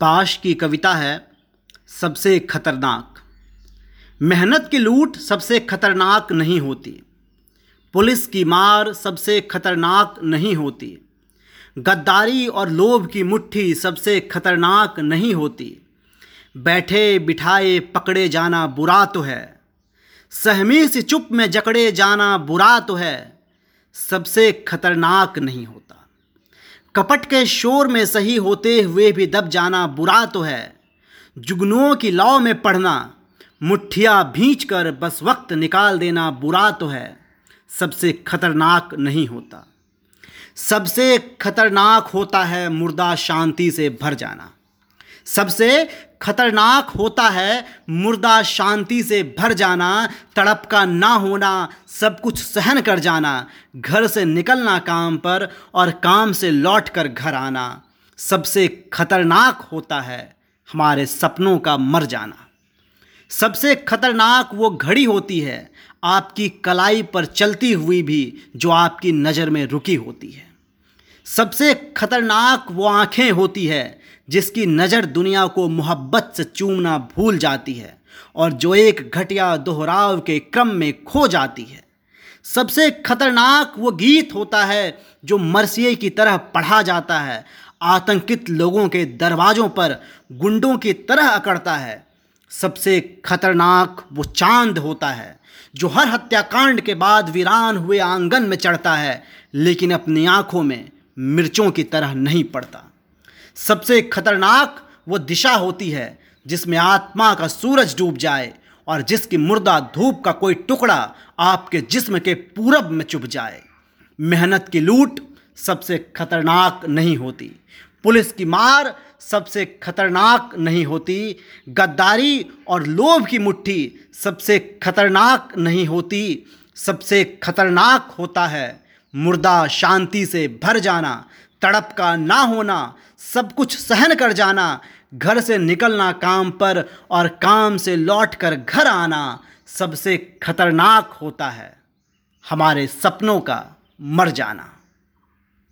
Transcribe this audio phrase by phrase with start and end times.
[0.00, 1.28] पाश की कविता है,
[1.88, 3.14] सबसे खतरनाक।
[4.22, 7.02] मेहनत की लूट सबसे खतरनाक नहीं होती।
[7.92, 10.98] पुलिस की मार सबसे खतरनाक नहीं होती।
[11.78, 15.78] गद्दारी और लोभ की मुट्ठी सबसे खतरनाक नहीं होती।
[16.56, 19.60] बैठे बिठाए पकड़े जाना बुरा तो है।
[20.30, 23.38] सहमी से चुप में जकड़े जाना बुरा तो है।
[23.92, 25.99] सबसे खतरनाक नहीं होता।
[26.94, 30.80] कपट के शोर में सही होते हुए भी दब जाना बुरा तो है।
[31.38, 33.14] जुगनुओं की लौ में पढ़ना
[33.62, 37.20] मुठ्ठिया भींच कर बस वक्त निकाल देना बुरा तो है।
[37.78, 39.66] सबसे खतरनाक नहीं होता।
[40.56, 44.50] सबसे खतरनाक होता है मुर्दा शांति से भर जाना।
[45.26, 45.88] सबसे
[46.22, 52.80] खतरनाक होता है मुर्दा शांति से भर जाना, तड़प का ना होना, सब कुछ सहन
[52.80, 57.82] कर जाना, घर से निकलना काम पर और काम से लौट कर घर आना।
[58.16, 60.36] सबसे खतरनाक होता है
[60.72, 62.46] हमारे सपनों का मर जाना।
[63.30, 65.70] सबसे खतरनाक वो घड़ी होती है
[66.04, 70.50] आपकी कलाई पर चलती हुई भी जो आपकी नज़र में रुकी होती है।
[71.24, 73.99] सबसे खतरनाक वो आँखें होती है
[74.30, 77.96] जिसकी नज़र दुनिया को मोहब्बत से चूमना भूल जाती है
[78.36, 81.82] और जो एक घटिया दोहराव के क्रम में खो जाती है।
[82.44, 87.44] सबसे खतरनाक वो गीत होता है जो मरसिए की तरह पढ़ा जाता है,
[87.82, 90.00] आतंकित लोगों के दरवाज़ों पर
[90.32, 92.06] गुंडों की तरह अकड़ता है।
[92.50, 95.38] सबसे खतरनाक वो चाँद होता है,
[95.74, 99.22] जो हर हत्याकांड के बाद वीरान हुए आँगन में चढ़ता है,
[99.54, 102.86] लेकिन अपनी आँखों में मिर्चों की तरह नहीं पड़ता।
[103.56, 108.54] सबसे खतरनाक वो दिशा होती है, जिसमें आत्मा का सूरज डूब जाए
[108.88, 113.62] और जिसकी मुर्दा धूप का कोई टुकड़ा आपके जिस्म के पूरब में चुभ जाए।
[114.20, 115.20] मेहनत की लूट
[115.56, 117.50] सबसे खतरनाक नहीं होती।
[118.02, 121.36] पुलिस की मार सबसे खतरनाक नहीं होती।
[121.68, 126.42] गद्दारी और लोभ की मुट्ठी सबसे खतरनाक नहीं होती।
[126.76, 131.28] सबसे खतरनाक होता है मुर्दा शांति से भर जाना
[131.62, 134.80] तड़प का ना होना, सब कुछ सहन कर जाना,
[135.14, 141.50] घर से निकलना काम पर और काम से लौट कर घर आना सबसे खतरनाक होता
[141.50, 141.82] है।
[142.50, 143.66] हमारे सपनों का
[144.00, 144.79] मर जाना।